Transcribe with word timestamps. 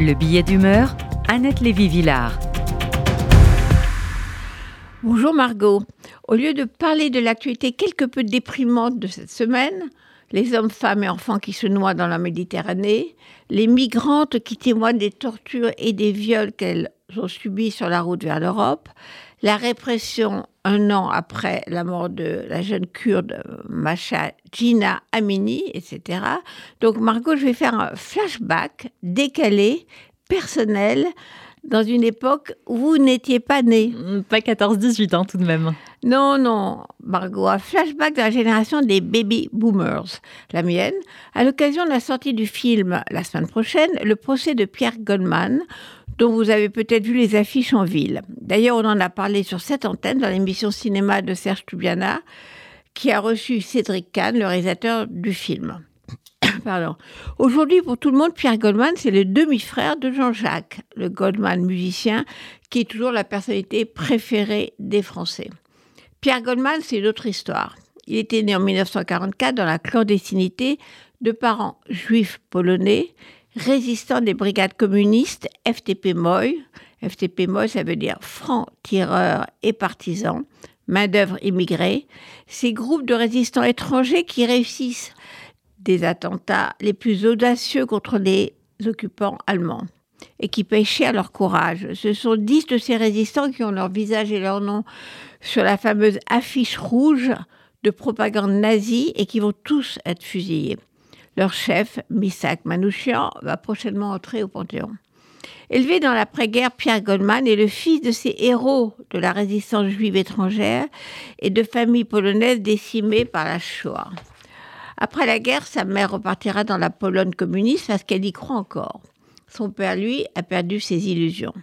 Le 0.00 0.14
billet 0.14 0.42
d'humeur, 0.42 0.96
Annette 1.28 1.60
Lévy-Villard. 1.60 2.40
Bonjour 5.02 5.34
Margot. 5.34 5.82
Au 6.26 6.36
lieu 6.36 6.54
de 6.54 6.64
parler 6.64 7.10
de 7.10 7.20
l'actualité 7.20 7.72
quelque 7.72 8.06
peu 8.06 8.24
déprimante 8.24 8.98
de 8.98 9.06
cette 9.06 9.30
semaine, 9.30 9.90
les 10.32 10.54
hommes, 10.54 10.70
femmes 10.70 11.04
et 11.04 11.08
enfants 11.10 11.38
qui 11.38 11.52
se 11.52 11.66
noient 11.66 11.92
dans 11.92 12.06
la 12.06 12.16
Méditerranée, 12.16 13.14
les 13.50 13.66
migrantes 13.66 14.38
qui 14.40 14.56
témoignent 14.56 14.96
des 14.96 15.10
tortures 15.10 15.70
et 15.76 15.92
des 15.92 16.12
viols 16.12 16.52
qu'elles 16.52 16.88
ont 17.18 17.28
subis 17.28 17.70
sur 17.70 17.90
la 17.90 18.00
route 18.00 18.24
vers 18.24 18.40
l'Europe, 18.40 18.88
la 19.42 19.56
répression 19.56 20.46
un 20.64 20.90
an 20.90 21.08
après 21.08 21.62
la 21.66 21.84
mort 21.84 22.10
de 22.10 22.44
la 22.48 22.62
jeune 22.62 22.86
kurde 22.86 23.42
Macha 23.68 24.32
Gina 24.52 25.02
Amini, 25.12 25.64
etc. 25.72 26.20
Donc 26.80 26.98
Margot, 26.98 27.36
je 27.36 27.46
vais 27.46 27.54
faire 27.54 27.74
un 27.74 27.94
flashback 27.94 28.92
décalé, 29.02 29.86
personnel, 30.28 31.06
dans 31.64 31.82
une 31.82 32.04
époque 32.04 32.54
où 32.66 32.76
vous 32.76 32.98
n'étiez 32.98 33.40
pas 33.40 33.62
née. 33.62 33.92
Pas 34.28 34.38
14-18 34.38 35.14
ans 35.14 35.24
tout 35.24 35.36
de 35.36 35.44
même. 35.44 35.74
Non, 36.02 36.38
non, 36.38 36.84
Margot, 37.02 37.46
un 37.46 37.58
flashback 37.58 38.14
de 38.14 38.20
la 38.20 38.30
génération 38.30 38.80
des 38.80 39.02
baby 39.02 39.50
boomers, 39.52 40.20
la 40.52 40.62
mienne, 40.62 40.94
à 41.34 41.44
l'occasion 41.44 41.84
de 41.84 41.90
la 41.90 42.00
sortie 42.00 42.32
du 42.32 42.46
film 42.46 43.02
la 43.10 43.24
semaine 43.24 43.46
prochaine, 43.46 43.90
Le 44.02 44.16
procès 44.16 44.54
de 44.54 44.64
Pierre 44.64 44.98
Goldman, 44.98 45.60
dont 46.20 46.30
vous 46.30 46.50
avez 46.50 46.68
peut-être 46.68 47.06
vu 47.06 47.14
les 47.14 47.34
affiches 47.34 47.72
en 47.72 47.84
ville. 47.84 48.20
D'ailleurs, 48.28 48.76
on 48.76 48.84
en 48.84 49.00
a 49.00 49.08
parlé 49.08 49.42
sur 49.42 49.62
cette 49.62 49.86
antenne 49.86 50.18
dans 50.18 50.28
l'émission 50.28 50.70
cinéma 50.70 51.22
de 51.22 51.32
Serge 51.32 51.64
Tubiana, 51.64 52.20
qui 52.92 53.10
a 53.10 53.20
reçu 53.20 53.62
Cédric 53.62 54.12
Kahn, 54.12 54.38
le 54.38 54.46
réalisateur 54.46 55.06
du 55.08 55.32
film. 55.32 55.82
Pardon. 56.64 56.96
Aujourd'hui, 57.38 57.80
pour 57.80 57.96
tout 57.96 58.10
le 58.10 58.18
monde, 58.18 58.34
Pierre 58.34 58.58
Goldman, 58.58 58.92
c'est 58.96 59.10
le 59.10 59.24
demi-frère 59.24 59.96
de 59.96 60.10
Jean-Jacques, 60.10 60.82
le 60.94 61.08
Goldman 61.08 61.64
musicien, 61.64 62.26
qui 62.68 62.80
est 62.80 62.90
toujours 62.90 63.12
la 63.12 63.24
personnalité 63.24 63.86
préférée 63.86 64.74
des 64.78 65.00
Français. 65.00 65.48
Pierre 66.20 66.42
Goldman, 66.42 66.82
c'est 66.82 66.98
une 66.98 67.06
autre 67.06 67.24
histoire. 67.24 67.76
Il 68.06 68.18
était 68.18 68.42
né 68.42 68.54
en 68.54 68.60
1944 68.60 69.54
dans 69.54 69.64
la 69.64 69.78
clandestinité 69.78 70.78
de 71.22 71.32
parents 71.32 71.80
juifs 71.88 72.42
polonais, 72.50 73.14
résistants 73.56 74.20
des 74.20 74.34
brigades 74.34 74.74
communistes 74.74 75.48
FTP 75.66 76.14
Moy. 76.14 76.58
FTP 77.02 77.48
Moy, 77.48 77.68
ça 77.68 77.82
veut 77.82 77.96
dire 77.96 78.18
francs-tireurs 78.20 79.46
et 79.62 79.72
partisans, 79.72 80.44
main-d'œuvre 80.86 81.38
immigrée. 81.42 82.06
Ces 82.46 82.72
groupes 82.72 83.06
de 83.06 83.14
résistants 83.14 83.62
étrangers 83.62 84.24
qui 84.24 84.46
réussissent 84.46 85.14
des 85.78 86.04
attentats 86.04 86.74
les 86.80 86.92
plus 86.92 87.26
audacieux 87.26 87.86
contre 87.86 88.18
les 88.18 88.54
occupants 88.86 89.38
allemands 89.46 89.86
et 90.38 90.48
qui 90.48 90.64
pêchaient 90.64 91.06
à 91.06 91.12
leur 91.12 91.32
courage. 91.32 91.94
Ce 91.94 92.12
sont 92.12 92.36
dix 92.36 92.66
de 92.66 92.78
ces 92.78 92.96
résistants 92.96 93.50
qui 93.50 93.64
ont 93.64 93.70
leur 93.70 93.90
visage 93.90 94.30
et 94.32 94.40
leur 94.40 94.60
nom 94.60 94.84
sur 95.40 95.64
la 95.64 95.78
fameuse 95.78 96.18
affiche 96.28 96.76
rouge 96.76 97.32
de 97.82 97.90
propagande 97.90 98.52
nazie 98.52 99.12
et 99.16 99.24
qui 99.24 99.40
vont 99.40 99.54
tous 99.64 99.98
être 100.04 100.22
fusillés. 100.22 100.76
Leur 101.36 101.52
chef, 101.52 101.98
Misak 102.10 102.64
Manouchian, 102.64 103.30
va 103.42 103.56
prochainement 103.56 104.10
entrer 104.10 104.42
au 104.42 104.48
Panthéon. 104.48 104.90
Élevé 105.70 106.00
dans 106.00 106.12
l'après-guerre, 106.12 106.72
Pierre 106.72 107.00
Goldman 107.00 107.46
est 107.46 107.56
le 107.56 107.68
fils 107.68 108.00
de 108.00 108.10
ces 108.10 108.34
héros 108.38 108.94
de 109.10 109.18
la 109.18 109.32
résistance 109.32 109.88
juive 109.88 110.16
étrangère 110.16 110.86
et 111.38 111.50
de 111.50 111.62
familles 111.62 112.04
polonaises 112.04 112.60
décimées 112.60 113.24
par 113.24 113.44
la 113.44 113.60
Shoah. 113.60 114.10
Après 114.96 115.26
la 115.26 115.38
guerre, 115.38 115.66
sa 115.66 115.84
mère 115.84 116.10
repartira 116.10 116.64
dans 116.64 116.76
la 116.76 116.90
Pologne 116.90 117.32
communiste 117.32 117.86
parce 117.86 118.02
qu'elle 118.02 118.24
y 118.24 118.32
croit 118.32 118.56
encore. 118.56 119.00
Son 119.48 119.70
père, 119.70 119.96
lui, 119.96 120.26
a 120.34 120.42
perdu 120.42 120.80
ses 120.80 121.08
illusions. 121.08 121.54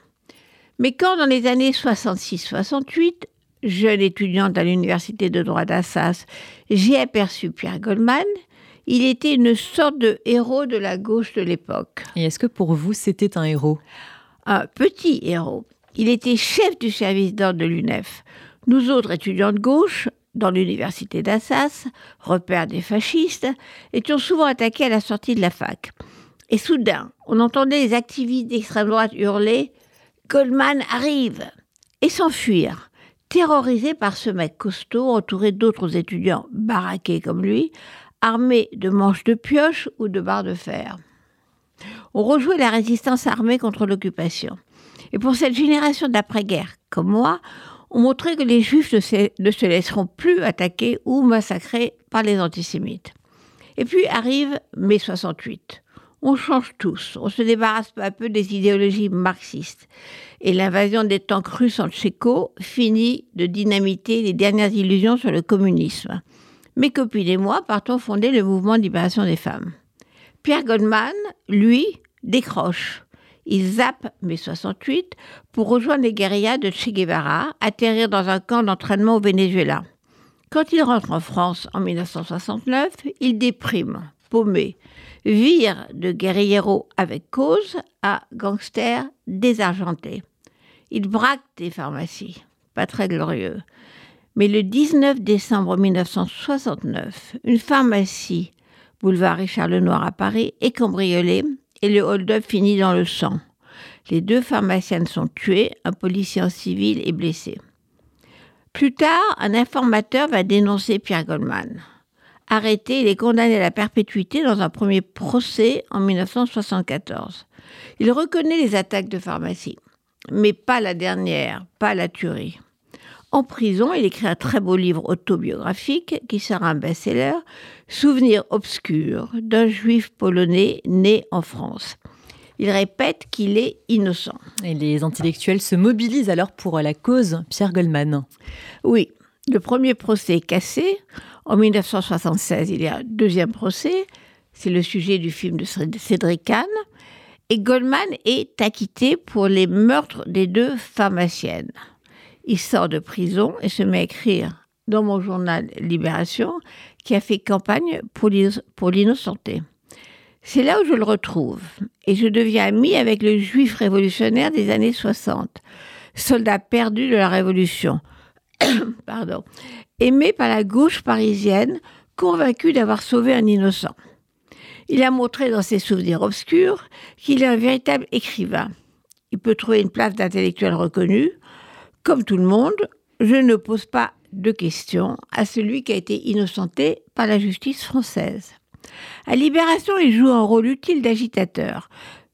Mais 0.80 0.94
quand, 0.94 1.18
dans 1.18 1.26
les 1.26 1.45
années 1.45 1.72
66-68, 1.72 3.26
jeune 3.64 4.02
étudiante 4.02 4.58
à 4.58 4.64
l'université 4.64 5.30
de 5.30 5.44
droit 5.44 5.66
d'Assas, 5.66 6.26
j'ai 6.70 6.98
aperçu 6.98 7.52
Pierre 7.52 7.80
Goldman, 7.80 8.26
il 8.87 9.05
était 9.05 9.36
une 9.36 9.53
sorte 9.53 9.99
de 9.99 10.20
héros 10.25 10.65
de 10.65 10.77
la 10.77 10.98
gauche 10.98 11.33
de 11.33 11.42
l'époque. 11.42 12.03
Et 12.15 12.25
est-ce 12.25 12.39
que 12.39 12.48
pour 12.48 12.73
vous, 12.73 12.93
c'était 12.93 13.37
un 13.37 13.43
héros? 13.43 13.80
Un 14.45 14.65
petit 14.65 15.20
héros. 15.23 15.65
Il 15.95 16.08
était 16.08 16.37
chef 16.37 16.80
du 16.80 16.89
service 16.89 17.36
d'ordre 17.36 17.59
de 17.59 17.65
l'UNEF. 17.65 18.23
Nous 18.65 18.89
autres 18.89 19.11
étudiants 19.11 19.52
de 19.52 19.59
gauche, 19.59 20.09
dans 20.36 20.52
l'université 20.52 21.21
d'Assas, 21.21 21.87
repère 22.20 22.67
des 22.67 22.81
fascistes, 22.81 23.48
étions 23.93 24.17
souvent 24.17 24.45
attaqués 24.45 24.86
à 24.86 24.89
la 24.89 25.02
sortie 25.02 25.36
de 25.36 25.42
la 25.42 25.49
fac. 25.49 25.92
Et 26.49 26.58
soudain, 26.58 27.11
on 27.27 27.39
entendait 27.42 27.83
les 27.83 27.93
activistes 27.93 28.48
d'extrême 28.48 28.87
droite 28.87 29.11
hurler 29.14 29.73
Goldman 30.30 30.81
arrive 30.92 31.45
et 32.02 32.09
s'enfuir, 32.09 32.92
terrorisés 33.30 33.93
par 33.93 34.17
ce 34.17 34.30
mec 34.30 34.58
costaud 34.58 35.09
entouré 35.09 35.52
d'autres 35.52 35.95
étudiants 35.95 36.48
baraqués 36.52 37.21
comme 37.21 37.42
lui, 37.42 37.71
armés 38.22 38.70
de 38.73 38.89
manches 38.89 39.23
de 39.23 39.33
pioche 39.33 39.89
ou 40.00 40.08
de 40.08 40.22
barres 40.22 40.44
de 40.44 40.54
fer. 40.54 40.98
On 42.14 42.23
rejouait 42.23 42.58
la 42.58 42.70
résistance 42.70 43.28
armée 43.28 43.60
contre 43.60 43.86
l'occupation. 43.86 44.58
Et 45.11 45.20
pour 45.20 45.36
cette 45.36 45.54
génération 45.54 46.08
d'après-guerre, 46.08 46.76
comme 46.89 47.10
moi, 47.10 47.39
on 47.89 48.02
montrait 48.02 48.36
que 48.36 48.44
les 48.44 48.61
juifs 48.61 48.94
ne 48.94 49.00
se, 49.00 49.66
laisseront 49.66 50.08
plus 50.08 50.42
attaquer 50.42 51.00
ou 51.05 51.22
massacrer 51.22 51.94
par 52.10 52.23
les 52.23 52.39
antisémites. 52.39 53.14
Et 53.78 53.86
puis 53.86 54.05
arrive 54.08 54.60
mai 54.76 54.99
68. 54.99 55.84
On 56.23 56.36
change 56.36 56.73
tous, 56.80 57.16
on 57.22 57.30
se 57.30 57.44
débarrasse 57.44 57.92
peu 57.92 58.02
à 58.02 58.10
peu 58.10 58.30
des 58.30 58.55
idéologies 58.55 59.10
marxistes. 59.10 59.88
Et 60.42 60.52
l'invasion 60.52 61.04
des 61.04 61.20
tanks 61.20 61.48
russes 61.48 61.80
en 61.80 61.89
Tchéco 61.89 62.54
finit 62.60 63.26
de 63.36 63.45
dynamiter 63.45 64.23
les 64.23 64.34
dernières 64.34 64.73
illusions 64.73 65.17
sur 65.17 65.32
le 65.32 65.44
communisme. 65.44 66.22
Mes 66.77 66.92
copines 66.92 67.27
et 67.27 67.38
moi 67.38 67.64
partons 67.67 67.98
fonder 67.98 68.30
le 68.30 68.43
mouvement 68.43 68.77
de 68.77 68.83
libération 68.83 69.23
des 69.23 69.36
femmes. 69.36 69.73
Pierre 70.43 70.64
Goldman, 70.64 71.15
lui, 71.49 71.88
décroche. 72.21 73.04
Il 73.48 73.65
zappe 73.65 74.14
mai 74.21 74.38
68 74.38 75.16
pour 75.52 75.70
rejoindre 75.70 76.04
les 76.04 76.14
guérillas 76.14 76.60
de 76.60 76.70
Che 76.70 76.92
Guevara, 76.92 77.55
atterrir 77.61 78.10
dans 78.10 78.30
un 78.30 78.39
camp 78.39 78.61
d'entraînement 78.61 79.16
au 79.16 79.20
Venezuela. 79.20 79.86
Quand 80.52 80.71
il 80.71 80.83
rentre 80.83 81.14
en 81.14 81.20
France 81.20 81.67
en 81.73 81.80
1969, 81.80 82.93
il 83.21 83.39
déprime, 83.39 84.11
paumé, 84.30 84.77
vire 85.26 85.87
de 85.95 86.11
guerriero 86.11 86.89
avec 86.95 87.32
cause 87.32 87.77
à 88.04 88.21
gangster 88.36 89.04
désargenté. 89.26 90.21
Il 90.92 91.08
braque 91.08 91.42
des 91.58 91.71
pharmacies, 91.71 92.45
pas 92.76 92.86
très 92.86 93.08
glorieux. 93.08 93.64
Mais 94.37 94.48
le 94.48 94.61
19 94.61 95.20
décembre 95.20 95.77
1969, 95.77 97.37
une 97.43 97.58
pharmacie, 97.58 98.52
boulevard 99.02 99.37
Richard 99.37 99.67
Lenoir 99.67 100.05
à 100.05 100.11
Paris, 100.11 100.53
est 100.61 100.77
cambriolée 100.77 101.43
et 101.81 101.89
le 101.89 102.02
hold-up 102.02 102.45
finit 102.48 102.77
dans 102.77 102.93
le 102.93 103.03
sang. 103.03 103.39
Les 104.11 104.21
deux 104.21 104.42
pharmaciennes 104.42 105.08
sont 105.08 105.25
tuées, 105.25 105.71
un 105.86 105.92
policier 105.92 106.43
en 106.43 106.52
civil 106.52 107.02
est 107.03 107.14
blessé. 107.14 107.58
Plus 108.73 108.93
tard, 108.93 109.23
un 109.39 109.55
informateur 109.55 110.27
va 110.27 110.43
dénoncer 110.43 110.99
Pierre 110.99 111.25
Goldman. 111.25 111.81
Arrêté, 112.48 113.02
il 113.02 113.08
est 113.08 113.15
condamné 113.15 113.55
à 113.55 113.59
la 113.59 113.71
perpétuité 113.71 114.43
dans 114.43 114.61
un 114.61 114.69
premier 114.69 115.02
procès 115.02 115.83
en 115.89 115.99
1974. 115.99 117.48
Il 117.99 118.11
reconnaît 118.11 118.61
les 118.61 118.75
attaques 118.75 119.09
de 119.09 119.17
pharmacie, 119.17 119.80
mais 120.31 120.54
pas 120.54 120.80
la 120.80 120.93
dernière, 120.93 121.65
pas 121.80 121.95
la 121.95 122.08
tuerie. 122.08 122.59
En 123.32 123.43
prison, 123.43 123.93
il 123.93 124.05
écrit 124.05 124.27
un 124.27 124.36
très 124.36 124.61
beau 124.61 124.77
livre 124.77 125.08
autobiographique 125.10 126.21
qui 126.30 126.39
sera 126.39 126.70
un 126.70 126.76
best-seller, 126.76 127.33
Souvenirs 127.89 128.44
obscurs 128.50 129.30
d'un 129.33 129.68
juif 129.68 130.10
polonais 130.10 130.81
né 130.86 131.25
en 131.31 131.42
France. 131.42 131.98
Il 132.60 132.69
répète 132.69 133.28
qu'il 133.30 133.57
est 133.57 133.80
innocent. 133.88 134.38
Et 134.63 134.74
les 134.74 135.04
intellectuels 135.04 135.62
se 135.62 135.75
mobilisent 135.75 136.30
alors 136.30 136.52
pour 136.52 136.80
la 136.81 136.94
cause 136.94 137.44
Pierre 137.50 137.72
Goldman. 137.72 138.24
Oui, 138.84 139.10
le 139.52 139.60
premier 139.60 139.94
procès 139.94 140.38
est 140.38 140.46
cassé. 140.46 140.98
En 141.46 141.56
1976, 141.56 142.69
il 142.69 142.81
y 142.81 142.88
a 142.88 142.98
un 142.98 143.04
deuxième 143.06 143.52
procès. 143.52 144.07
C'est 144.54 144.69
le 144.69 144.81
sujet 144.81 145.19
du 145.19 145.31
film 145.31 145.57
de 145.57 145.66
Cédric 145.66 146.44
Kahn. 146.44 146.66
Et 147.50 147.60
Goldman 147.60 148.10
est 148.25 148.60
acquitté 148.62 149.16
pour 149.16 149.48
les 149.48 149.68
meurtres 149.68 150.28
des 150.28 150.48
deux 150.48 150.75
pharmaciennes. 150.75 151.72
Il 152.48 152.58
sort 152.58 152.88
de 152.88 153.00
prison 153.00 153.54
et 153.62 153.70
se 153.70 153.84
met 153.84 154.00
à 154.00 154.04
écrire 154.04 154.68
dans 154.88 155.04
mon 155.04 155.20
journal 155.20 155.70
Libération, 155.80 156.54
qui 157.04 157.14
a 157.14 157.20
fait 157.20 157.40
campagne 157.40 158.02
pour 158.14 158.30
l'innocenté. 158.30 159.62
C'est 160.42 160.64
là 160.64 160.80
où 160.80 160.86
je 160.86 160.94
le 160.94 161.04
retrouve, 161.04 161.62
et 162.06 162.16
je 162.16 162.28
deviens 162.28 162.68
ami 162.68 162.96
avec 162.96 163.22
le 163.22 163.38
juif 163.38 163.76
révolutionnaire 163.76 164.50
des 164.50 164.70
années 164.70 164.94
60, 164.94 165.58
soldat 166.16 166.58
perdu 166.58 167.10
de 167.10 167.18
la 167.18 167.28
Révolution, 167.28 168.00
pardon, 169.06 169.44
aimé 170.00 170.32
par 170.32 170.48
la 170.48 170.64
gauche 170.64 171.02
parisienne, 171.02 171.82
convaincu 172.16 172.72
d'avoir 172.72 173.02
sauvé 173.02 173.34
un 173.34 173.46
innocent. 173.46 173.94
Il 174.88 175.04
a 175.04 175.12
montré 175.12 175.50
dans 175.50 175.62
ses 175.62 175.80
souvenirs 175.80 176.22
obscurs 176.22 176.88
qu'il 177.18 177.44
est 177.44 177.48
un 177.48 177.58
véritable 177.58 178.08
écrivain. 178.14 178.70
Il 179.32 179.40
peut 179.40 179.56
trouver 179.56 179.82
une 179.82 179.90
place 179.90 180.16
d'intellectuel 180.16 180.74
reconnu. 180.74 181.30
Comme 182.07 182.24
tout 182.24 182.38
le 182.38 182.45
monde, 182.45 182.88
je 183.19 183.36
ne 183.36 183.57
pose 183.57 183.86
pas 183.86 184.13
de 184.31 184.54
questions 184.54 185.18
à 185.30 185.44
celui 185.44 185.83
qui 185.83 185.92
a 185.92 185.98
été 185.98 186.30
innocenté 186.30 187.00
par 187.15 187.27
la 187.27 187.38
justice 187.38 187.83
française. 187.83 188.54
À 189.25 189.36
Libération, 189.36 189.98
il 189.98 190.18
joue 190.18 190.30
un 190.30 190.44
rôle 190.44 190.68
utile 190.68 191.01
d'agitateur. 191.01 191.89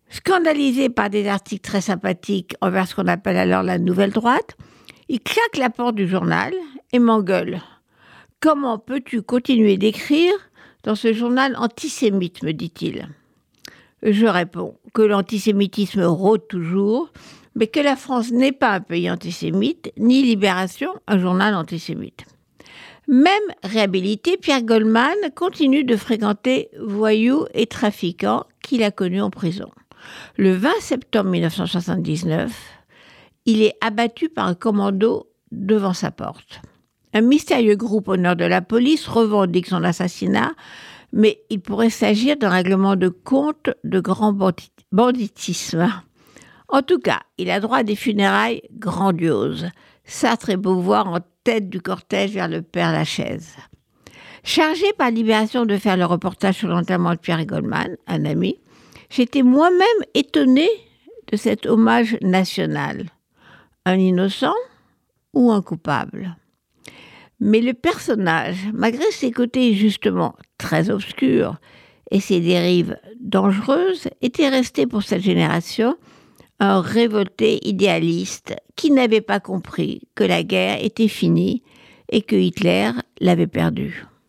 Scandalisé 0.10 0.90
par 0.90 1.10
des 1.10 1.28
articles 1.28 1.68
très 1.68 1.82
sympathiques 1.82 2.54
envers 2.62 2.88
ce 2.88 2.94
qu'on 2.94 3.08
appelle 3.08 3.36
alors 3.36 3.64
la 3.64 3.80
nouvelle 3.80 4.12
droite, 4.12 4.56
il 5.10 5.20
claque 5.20 5.58
la 5.58 5.72
porte 5.72 5.96
du 5.96 6.08
journal 6.08 6.54
et 6.92 7.00
m'engueule. 7.00 7.60
Comment 8.42 8.78
peux-tu 8.78 9.24
continuer 9.24 9.78
d'écrire 9.78 10.36
dans 10.84 10.94
ce 10.94 11.14
journal 11.14 11.56
antisémite, 11.58 12.44
me 12.44 12.52
dit-il. 12.52 13.08
Je 14.04 14.28
réponds 14.28 14.78
que 14.94 15.02
l'antisémitisme 15.02 16.04
rôde 16.04 16.48
toujours, 16.48 17.12
mais 17.56 17.68
que 17.68 17.80
la 17.80 17.96
France 17.96 18.32
n'est 18.32 18.52
pas 18.52 18.72
un 18.74 18.82
pays 18.82 19.10
antisémite, 19.10 19.92
ni 19.98 20.24
Libération 20.24 20.90
un 21.08 21.20
journal 21.20 21.56
antisémite. 21.56 22.26
Même 23.08 23.44
réhabilité, 23.64 24.38
Pierre 24.38 24.64
Goldman 24.64 25.16
continue 25.36 25.84
de 25.84 25.98
fréquenter 25.98 26.70
voyous 26.82 27.46
et 27.54 27.68
trafiquants 27.68 28.46
qu'il 28.64 28.82
a 28.84 28.92
connus 28.92 29.22
en 29.22 29.30
prison. 29.30 29.70
Le 30.38 30.54
20 30.54 30.70
septembre 30.80 31.30
1979, 31.30 32.52
il 33.46 33.62
est 33.62 33.76
abattu 33.82 34.30
par 34.30 34.48
un 34.48 34.56
commando 34.56 35.28
devant 35.52 35.94
sa 35.94 36.12
porte. 36.12 36.62
Un 37.14 37.22
mystérieux 37.22 37.76
groupe 37.76 38.08
au 38.08 38.18
nord 38.18 38.36
de 38.36 38.46
la 38.46 38.62
police 38.62 39.08
revendique 39.08 39.68
son 39.68 39.84
assassinat, 39.84 40.54
mais 41.12 41.44
il 41.50 41.60
pourrait 41.62 41.90
s'agir 41.90 42.38
d'un 42.38 42.50
règlement 42.50 42.96
de 42.96 43.10
compte 43.10 43.70
de 43.84 44.00
grand 44.00 44.34
banditisme. 44.92 45.92
En 46.74 46.82
tout 46.82 46.98
cas, 46.98 47.20
il 47.38 47.52
a 47.52 47.60
droit 47.60 47.78
à 47.78 47.84
des 47.84 47.96
funérailles 47.96 48.64
grandioses. 48.72 49.70
Sartre 50.06 50.50
et 50.50 50.58
Beauvoir 50.58 51.08
en 51.08 51.20
tête 51.44 51.70
du 51.70 51.80
cortège 51.80 52.32
vers 52.32 52.48
le 52.48 52.64
Père 52.64 52.92
Lachaise. 52.92 53.56
Chargé 54.44 54.88
par 54.98 55.12
Libération 55.12 55.68
de 55.68 55.78
faire 55.78 55.98
le 55.98 56.06
reportage 56.06 56.56
sur 56.56 56.70
l'enterrement 56.70 57.12
de 57.12 57.20
Pierre 57.20 57.46
Goldman, 57.46 57.96
un 58.08 58.26
ami, 58.26 58.60
j'étais 59.12 59.44
moi-même 59.44 59.86
étonné 60.16 60.68
de 61.32 61.38
cet 61.38 61.68
hommage 61.68 62.18
national. 62.24 63.06
Un 63.86 64.00
innocent 64.00 64.56
ou 65.36 65.52
un 65.52 65.62
coupable? 65.62 66.36
Mais 67.40 67.62
le 67.62 67.76
personnage, 67.76 68.58
malgré 68.74 69.06
ses 69.12 69.30
côtés 69.30 69.76
justement 69.76 70.34
très 70.58 70.90
obscurs 70.90 71.58
et 72.10 72.20
ses 72.20 72.40
dérives 72.40 72.98
dangereuses, 73.20 74.08
était 74.24 74.50
resté 74.50 74.88
pour 74.88 75.04
cette 75.04 75.22
génération 75.22 75.98
un 76.60 76.82
révolté 76.82 77.60
idéaliste 77.68 78.56
qui 78.76 78.92
n'avait 78.92 79.22
pas 79.22 79.40
compris 79.40 80.02
que 80.16 80.24
la 80.24 80.44
guerre 80.44 80.84
était 80.84 81.08
finie 81.08 81.64
et 82.10 82.22
que 82.22 82.36
Hitler 82.36 82.92
l'avait 83.20 83.48
perdue. 83.48 84.06